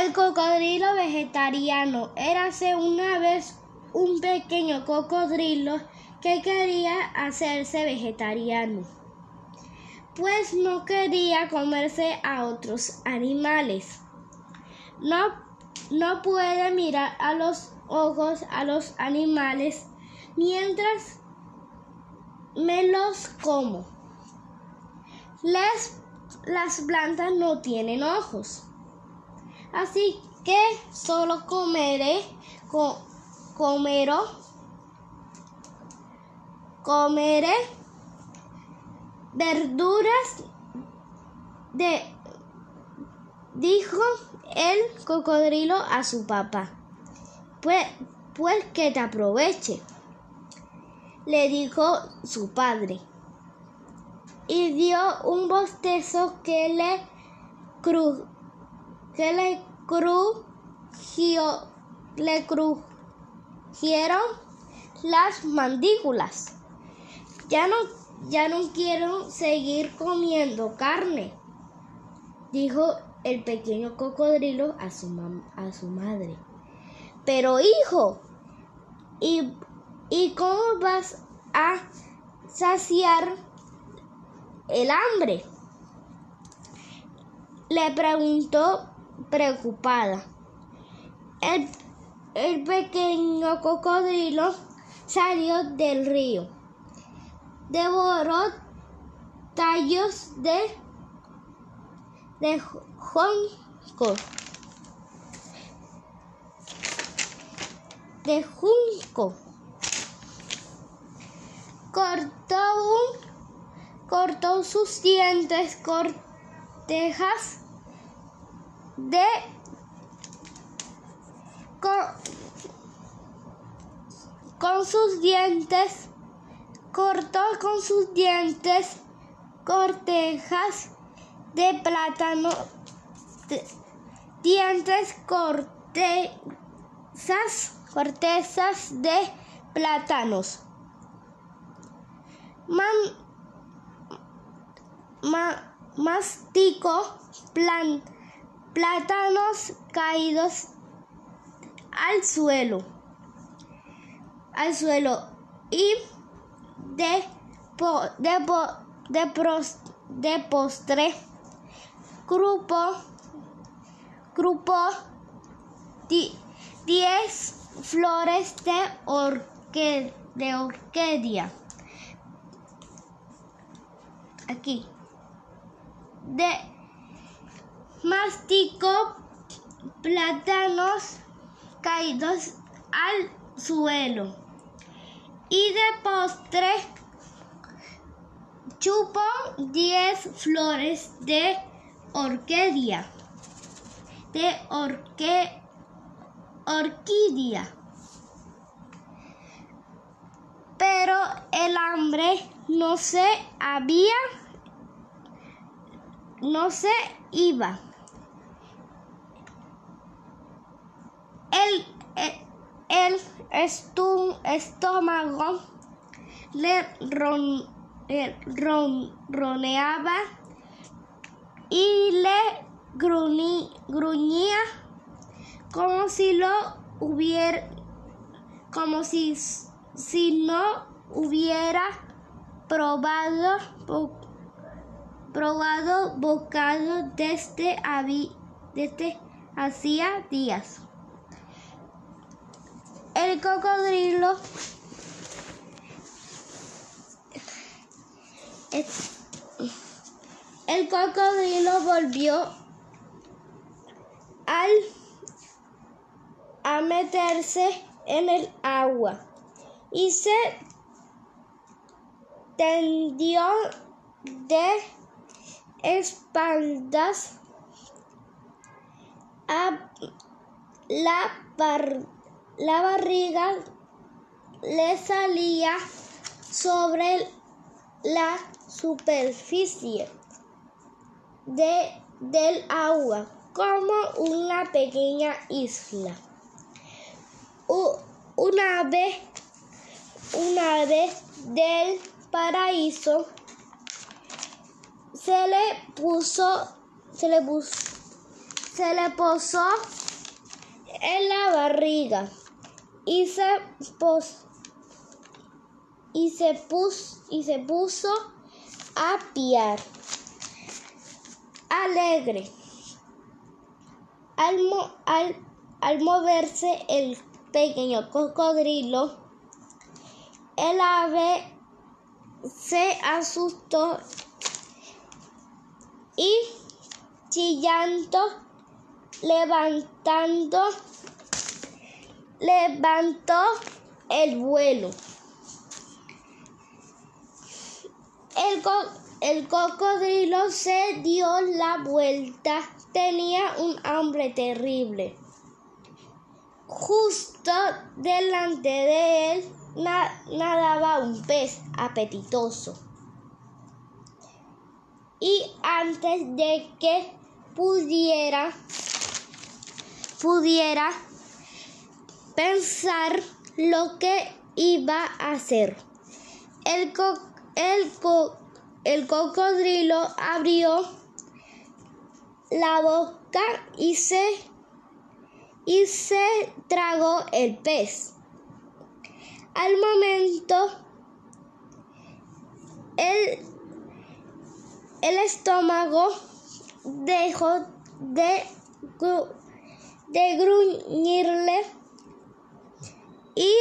El 0.00 0.12
cocodrilo 0.12 0.94
vegetariano. 0.94 2.10
Érase 2.14 2.76
una 2.76 3.18
vez 3.18 3.58
un 3.92 4.20
pequeño 4.20 4.84
cocodrilo 4.84 5.80
que 6.20 6.40
quería 6.40 7.06
hacerse 7.16 7.84
vegetariano, 7.84 8.82
pues 10.14 10.54
no 10.54 10.84
quería 10.84 11.48
comerse 11.48 12.20
a 12.22 12.44
otros 12.44 13.02
animales. 13.04 14.02
No, 15.00 15.34
no 15.90 16.22
puede 16.22 16.70
mirar 16.70 17.16
a 17.18 17.34
los 17.34 17.72
ojos 17.88 18.44
a 18.50 18.64
los 18.64 18.94
animales 18.98 19.86
mientras 20.36 21.18
me 22.54 22.86
los 22.86 23.28
como. 23.42 23.84
Las 25.42 26.80
plantas 26.86 27.32
no 27.34 27.62
tienen 27.62 28.04
ojos. 28.04 28.67
Así 29.72 30.20
que 30.44 30.58
solo 30.90 31.46
comeré, 31.46 32.22
comeró, 33.56 34.20
comeré 36.82 37.52
verduras 39.34 40.44
de, 41.74 42.02
dijo 43.54 44.02
el 44.56 45.04
cocodrilo 45.04 45.76
a 45.76 46.02
su 46.02 46.26
papá. 46.26 46.70
Pues, 47.60 47.86
pues 48.34 48.64
que 48.72 48.90
te 48.90 49.00
aproveche, 49.00 49.82
le 51.26 51.48
dijo 51.48 51.98
su 52.24 52.50
padre. 52.52 53.00
Y 54.46 54.72
dio 54.72 54.98
un 55.24 55.46
bostezo 55.46 56.34
que 56.42 56.70
le 56.70 57.06
cru, 57.82 58.26
que 59.18 59.32
le 59.32 59.60
crujió, 59.84 61.42
le 62.14 62.46
crujieron 62.46 64.22
las 65.02 65.44
mandíbulas. 65.44 66.54
Ya 67.48 67.66
no, 67.66 67.74
ya 68.28 68.48
no 68.48 68.70
quiero 68.72 69.28
seguir 69.28 69.96
comiendo 69.96 70.76
carne, 70.76 71.34
dijo 72.52 72.94
el 73.24 73.42
pequeño 73.42 73.96
cocodrilo 73.96 74.76
a 74.78 74.88
su, 74.92 75.08
a 75.56 75.72
su 75.72 75.88
madre. 75.88 76.36
Pero 77.24 77.58
hijo, 77.58 78.20
¿y, 79.18 79.52
¿y 80.10 80.30
cómo 80.36 80.78
vas 80.80 81.24
a 81.52 81.78
saciar 82.46 83.34
el 84.68 84.88
hambre? 84.92 85.44
Le 87.68 87.90
preguntó 87.96 88.88
preocupada. 89.30 90.24
El, 91.40 91.68
el 92.34 92.64
pequeño 92.64 93.60
cocodrilo 93.60 94.54
salió 95.06 95.64
del 95.64 96.06
río. 96.06 96.48
Devoró 97.68 98.52
tallos 99.54 100.42
de, 100.42 100.58
de 102.40 102.60
jonco, 102.60 104.14
de 108.24 108.42
junco. 108.42 109.34
Cortó 111.92 112.56
un, 112.56 114.08
cortó 114.08 114.62
sus 114.64 115.02
dientes 115.02 115.76
cortejas 115.76 117.67
de 118.98 119.24
con, 121.80 122.06
con 124.58 124.84
sus 124.84 125.20
dientes 125.22 126.08
cortó 126.92 127.40
con 127.60 127.80
sus 127.80 128.12
dientes 128.12 129.00
cortejas 129.64 130.90
de 131.54 131.80
plátano 131.82 132.50
dientes 134.42 135.16
cortezas 135.26 136.48
cortezas 137.92 139.02
de 139.02 139.18
plátanos. 139.72 140.60
Man, 142.68 142.86
ma, 145.22 145.74
mastico 145.96 147.18
plátanos 148.78 149.72
caídos 149.90 150.68
al 151.90 152.22
suelo, 152.22 152.78
al 154.52 154.72
suelo 154.72 155.20
y 155.68 155.94
de, 156.94 157.24
po, 157.76 158.02
de, 158.18 158.38
po, 158.46 158.66
de, 159.08 159.26
pros, 159.26 159.78
de 160.10 160.38
postre, 160.48 161.12
grupo, 162.28 162.94
grupo, 164.36 164.76
di, 166.08 166.38
diez 166.86 167.80
flores 167.82 168.54
de, 168.64 168.80
orque, 169.06 170.14
de 170.36 170.54
orquídea. 170.54 171.50
Aquí. 174.48 174.86
De 176.26 176.77
mastico 178.02 179.16
plátanos 180.02 181.16
caídos 181.80 182.54
al 182.92 183.30
suelo. 183.60 184.36
Y 185.50 185.72
de 185.72 186.02
postre 186.02 186.70
chupo 188.78 189.20
10 189.58 190.30
flores 190.36 191.12
de 191.20 191.56
orquídea. 192.12 193.10
De 194.32 194.54
orque, 194.68 195.62
orquídea. 196.66 197.74
Pero 200.76 201.16
el 201.50 201.76
hambre 201.76 202.48
no 202.68 202.96
se 202.96 203.26
había, 203.58 204.14
no 206.40 206.70
se 206.70 206.90
iba. 207.32 207.80
El, 211.50 211.86
el, 212.88 213.20
estómago 214.44 215.60
le 216.52 216.86
ronroneaba 218.46 220.16
y 221.70 222.10
le 222.12 222.66
gruñía 222.94 224.58
como 225.72 226.08
si 226.08 226.32
lo 226.34 226.50
hubiera, 227.00 227.68
como 228.72 229.04
si, 229.04 229.36
si 229.36 230.46
no 230.46 230.86
hubiera 231.10 231.82
probado, 232.68 233.58
probado 235.32 236.14
bocado 236.16 237.10
desde, 237.16 237.76
desde 238.74 239.18
hacía 239.56 240.26
días. 240.30 240.80
El 243.14 243.40
cocodrilo 243.40 244.36
el 250.66 250.88
cocodrilo 250.88 251.80
volvió 251.82 252.42
al 254.46 254.70
a 256.62 256.80
meterse 256.82 257.82
en 258.06 258.28
el 258.28 258.52
agua 258.62 259.20
y 259.90 260.10
se 260.10 260.30
tendió 262.56 263.42
de 264.24 264.97
espaldas 265.82 267.38
a 269.48 269.90
la 270.88 271.20
par 271.56 272.06
la 272.58 272.82
barriga 272.82 273.54
le 274.62 274.98
salía 274.98 275.76
sobre 276.50 277.28
la 278.02 278.36
superficie 278.68 280.08
de, 281.46 282.02
del 282.20 282.64
agua 282.68 283.26
como 283.52 283.92
una 284.18 284.70
pequeña 284.72 285.34
isla. 285.48 286.14
una 288.36 288.82
vez, 288.84 289.16
una 290.34 290.84
vez 290.84 291.22
del 291.54 292.00
paraíso 292.30 293.26
se 295.28 295.46
le 295.46 295.92
puso, 295.94 296.66
se 297.12 297.28
le 297.28 297.42
puso, 297.42 297.70
se 298.72 298.94
le 298.94 299.10
posó 299.10 299.62
en 301.02 301.28
la 301.28 301.54
barriga 301.54 302.30
y 303.04 303.26
se, 303.26 303.46
y 306.14 306.30
se, 306.30 306.54
puso, 306.70 307.20
y 307.28 307.42
se 307.42 307.58
puso 307.58 308.08
a 308.96 309.18
piar. 309.34 309.78
Alegre. 311.68 312.50
Al, 314.38 314.56
al, 315.04 315.36
al 315.82 316.00
moverse 316.00 316.86
el 316.88 317.18
pequeño 317.52 318.08
cocodrilo, 318.08 319.14
el 320.56 320.80
ave 320.80 321.54
se 322.50 322.98
asustó 323.04 323.98
y 326.18 326.36
chillando, 327.30 328.18
levantando, 329.22 330.60
levantó 332.40 333.40
el 334.10 334.36
vuelo. 334.38 334.90
El, 338.36 338.62
el 339.20 339.48
cocodrilo 339.48 340.50
se 340.50 341.00
dio 341.04 341.40
la 341.40 341.84
vuelta, 341.84 342.62
tenía 342.92 343.54
un 343.58 343.76
hambre 343.84 344.30
terrible. 344.30 345.16
Justo 346.66 347.52
delante 347.96 348.68
de 348.68 349.32
él 349.34 349.52
nadaba 349.76 350.98
un 350.98 351.22
pez 351.22 351.60
apetitoso. 351.76 352.87
Y 355.28 355.42
antes 355.62 356.36
de 356.36 356.70
que 356.80 357.12
pudiera 357.54 358.50
pudiera 360.22 360.90
pensar 362.34 363.20
lo 363.58 363.98
que 363.98 364.32
iba 364.56 365.04
a 365.18 365.32
hacer. 365.32 365.76
El, 366.64 366.94
el, 367.56 367.92
el 368.84 369.06
cocodrilo 369.06 370.08
abrió 370.16 370.80
la 372.50 372.80
boca 372.80 373.42
y 373.76 373.96
se, 373.96 374.24
y 375.66 375.84
se 375.86 376.52
tragó 376.68 377.24
el 377.32 377.58
pez. 377.58 378.14
Al 379.54 379.72
momento, 379.76 380.54
el, 382.96 383.57
el 385.02 385.18
estómago 385.18 386.08
dejó 386.84 387.66
de, 388.00 388.42
gruñirle 390.38 391.66
y. 393.34 393.52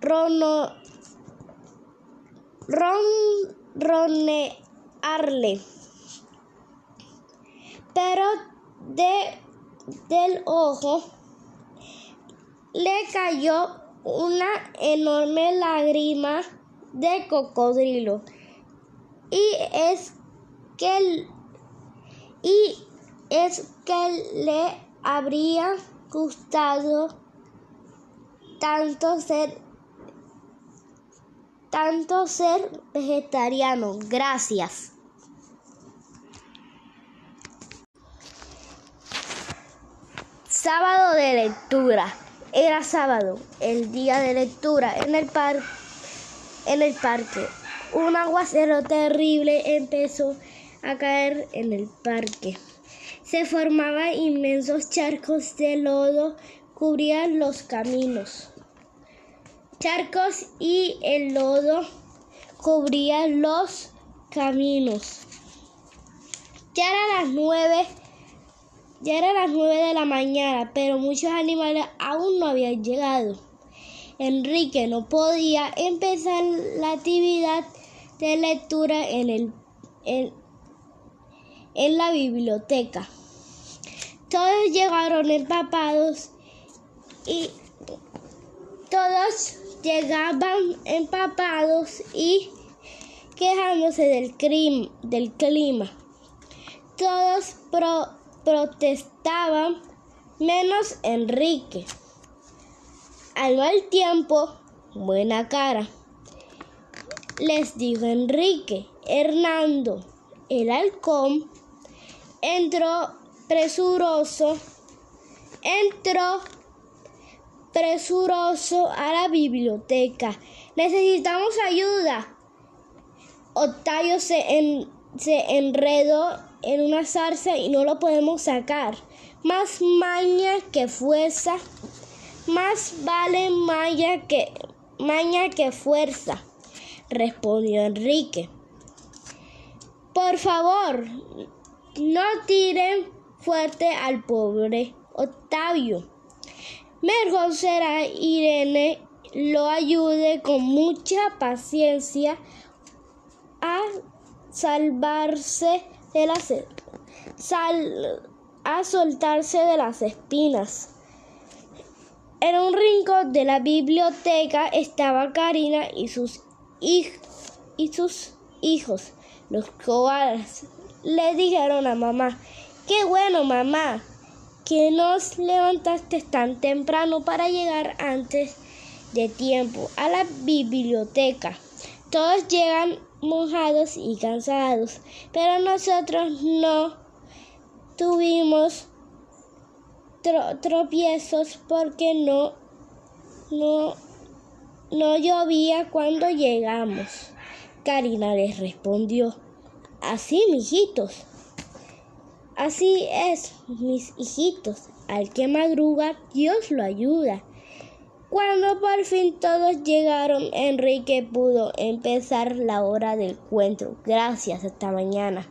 Rono, 0.00 0.72
ronronearle. 2.68 5.60
Pero 7.94 8.24
de, 8.88 9.40
del 10.08 10.42
ojo 10.44 11.04
le 12.74 13.04
cayó 13.12 13.85
una 14.06 14.46
enorme 14.78 15.58
lágrima 15.58 16.40
de 16.92 17.26
cocodrilo 17.28 18.22
y 19.32 19.50
es 19.74 20.14
que 20.78 21.26
y 22.40 22.78
es 23.30 23.68
que 23.84 24.32
le 24.44 24.80
habría 25.02 25.74
gustado 26.08 27.08
tanto 28.60 29.20
ser 29.20 29.60
tanto 31.70 32.28
ser 32.28 32.80
vegetariano. 32.94 33.98
Gracias. 34.08 34.92
Sábado 40.48 41.16
de 41.16 41.34
lectura. 41.34 42.25
Era 42.52 42.82
sábado, 42.82 43.38
el 43.60 43.92
día 43.92 44.20
de 44.20 44.34
lectura 44.34 44.94
en 45.04 45.14
el, 45.14 45.26
par 45.26 45.60
en 46.66 46.82
el 46.82 46.94
parque. 46.94 47.46
Un 47.92 48.16
aguacero 48.16 48.82
terrible 48.82 49.76
empezó 49.76 50.36
a 50.82 50.96
caer 50.96 51.48
en 51.52 51.72
el 51.72 51.88
parque. 52.04 52.56
Se 53.22 53.44
formaban 53.44 54.14
inmensos 54.14 54.88
charcos 54.88 55.56
de 55.56 55.78
lodo, 55.78 56.36
cubrían 56.74 57.38
los 57.38 57.62
caminos. 57.62 58.50
Charcos 59.80 60.46
y 60.58 60.98
el 61.02 61.34
lodo 61.34 61.86
cubrían 62.56 63.42
los 63.42 63.90
caminos. 64.30 65.26
Ya 66.74 66.84
eran 66.88 67.24
las 67.24 67.34
nueve, 67.34 67.86
ya 69.00 69.18
eran 69.18 69.34
las 69.34 69.50
nueve 69.50 69.76
de 69.76 69.94
la 69.94 70.04
mañana, 70.04 70.70
pero 70.74 70.98
muchos 70.98 71.30
animales 71.30 71.84
aún 71.98 72.38
no 72.38 72.46
habían 72.46 72.82
llegado. 72.82 73.38
Enrique 74.18 74.86
no 74.86 75.08
podía 75.08 75.70
empezar 75.76 76.42
la 76.78 76.92
actividad 76.92 77.64
de 78.18 78.36
lectura 78.38 79.08
en, 79.08 79.28
el, 79.28 79.52
en 81.74 81.98
la 81.98 82.10
biblioteca. 82.12 83.06
Todos 84.30 84.72
llegaron 84.72 85.30
empapados 85.30 86.30
y 87.26 87.50
todos 88.90 89.58
llegaban 89.82 90.76
empapados 90.84 92.02
y 92.14 92.48
quejándose 93.36 94.02
del, 94.02 94.90
del 95.02 95.32
clima. 95.32 95.92
Todos 96.96 97.56
protestaban, 98.46 99.82
menos 100.38 101.00
Enrique. 101.02 101.84
Al 103.34 103.56
mal 103.56 103.88
tiempo, 103.90 104.54
buena 104.94 105.48
cara. 105.48 105.88
Les 107.40 107.76
dijo 107.76 108.06
Enrique, 108.06 108.86
Hernando, 109.04 110.06
el 110.48 110.70
halcón, 110.70 111.50
entró 112.40 113.16
presuroso, 113.48 114.56
entró 115.62 116.38
presuroso 117.72 118.88
a 118.90 119.12
la 119.12 119.28
biblioteca. 119.28 120.38
Necesitamos 120.76 121.52
ayuda. 121.66 122.32
Octavio 123.54 124.20
se, 124.20 124.86
se 125.18 125.56
enredó 125.56 126.38
en 126.62 126.80
una 126.80 127.04
zarza 127.04 127.56
y 127.56 127.68
no 127.68 127.84
lo 127.84 127.98
podemos 127.98 128.42
sacar. 128.42 128.96
Más 129.42 129.80
maña 129.80 130.54
que 130.72 130.88
fuerza, 130.88 131.56
más 132.46 132.94
vale 133.04 133.50
maña 133.50 134.26
que, 134.26 134.52
maña 134.98 135.50
que 135.50 135.72
fuerza, 135.72 136.42
respondió 137.08 137.82
Enrique. 137.82 138.48
Por 140.12 140.38
favor, 140.38 141.06
no 142.00 142.22
tiren 142.46 143.08
fuerte 143.38 143.88
al 143.88 144.24
pobre 144.24 144.94
Octavio. 145.12 146.08
Mejor 147.02 147.54
será 147.54 148.06
Irene 148.06 148.98
lo 149.34 149.66
ayude 149.66 150.40
con 150.42 150.62
mucha 150.62 151.36
paciencia 151.38 152.38
a 153.60 153.80
salvarse 154.56 155.82
de 156.14 156.26
las 156.26 156.50
a 158.64 158.84
soltarse 158.84 159.58
de 159.58 159.76
las 159.76 160.00
espinas. 160.00 160.94
En 162.40 162.58
un 162.58 162.72
rincón 162.72 163.34
de 163.34 163.44
la 163.44 163.60
biblioteca 163.60 164.68
estaba 164.68 165.34
Karina 165.34 165.90
y 165.94 166.08
sus, 166.08 166.40
y 166.80 167.92
sus 167.92 168.32
hijos, 168.62 169.12
los 169.50 169.70
koalas. 169.84 170.64
Le 171.04 171.34
dijeron 171.34 171.86
a 171.86 171.94
mamá, 171.94 172.38
qué 172.88 173.04
bueno 173.04 173.44
mamá, 173.44 174.02
que 174.64 174.90
nos 174.90 175.36
levantaste 175.36 176.22
tan 176.22 176.60
temprano 176.62 177.24
para 177.24 177.50
llegar 177.50 177.94
antes 177.98 178.56
de 179.12 179.28
tiempo 179.28 179.90
a 179.96 180.08
la 180.08 180.24
biblioteca. 180.44 181.58
Todos 182.10 182.48
llegan 182.48 183.05
mojados 183.20 183.96
y 183.96 184.16
cansados, 184.16 185.00
pero 185.32 185.58
nosotros 185.58 186.42
no 186.42 186.96
tuvimos 187.96 188.88
tropiezos 190.60 191.58
porque 191.68 192.14
no, 192.14 192.54
no, 193.50 193.94
no 194.90 195.18
llovía 195.18 195.90
cuando 195.90 196.28
llegamos. 196.30 197.30
Karina 197.84 198.34
les 198.34 198.58
respondió, 198.58 199.36
así, 200.00 200.42
mijitos. 200.50 201.24
Así 202.56 203.06
es, 203.12 203.54
mis 203.68 204.14
hijitos, 204.16 204.88
al 205.08 205.30
que 205.30 205.46
madruga, 205.46 206.18
Dios 206.32 206.70
lo 206.70 206.82
ayuda. 206.82 207.44
Cuando 208.28 208.80
por 208.80 209.04
fin 209.04 209.38
todos 209.38 209.84
llegaron, 209.84 210.42
Enrique 210.52 211.26
pudo 211.32 211.72
empezar 211.76 212.56
la 212.56 212.82
hora 212.82 213.16
del 213.16 213.36
cuento. 213.36 213.96
Gracias, 214.04 214.64
hasta 214.64 214.90
mañana. 214.90 215.46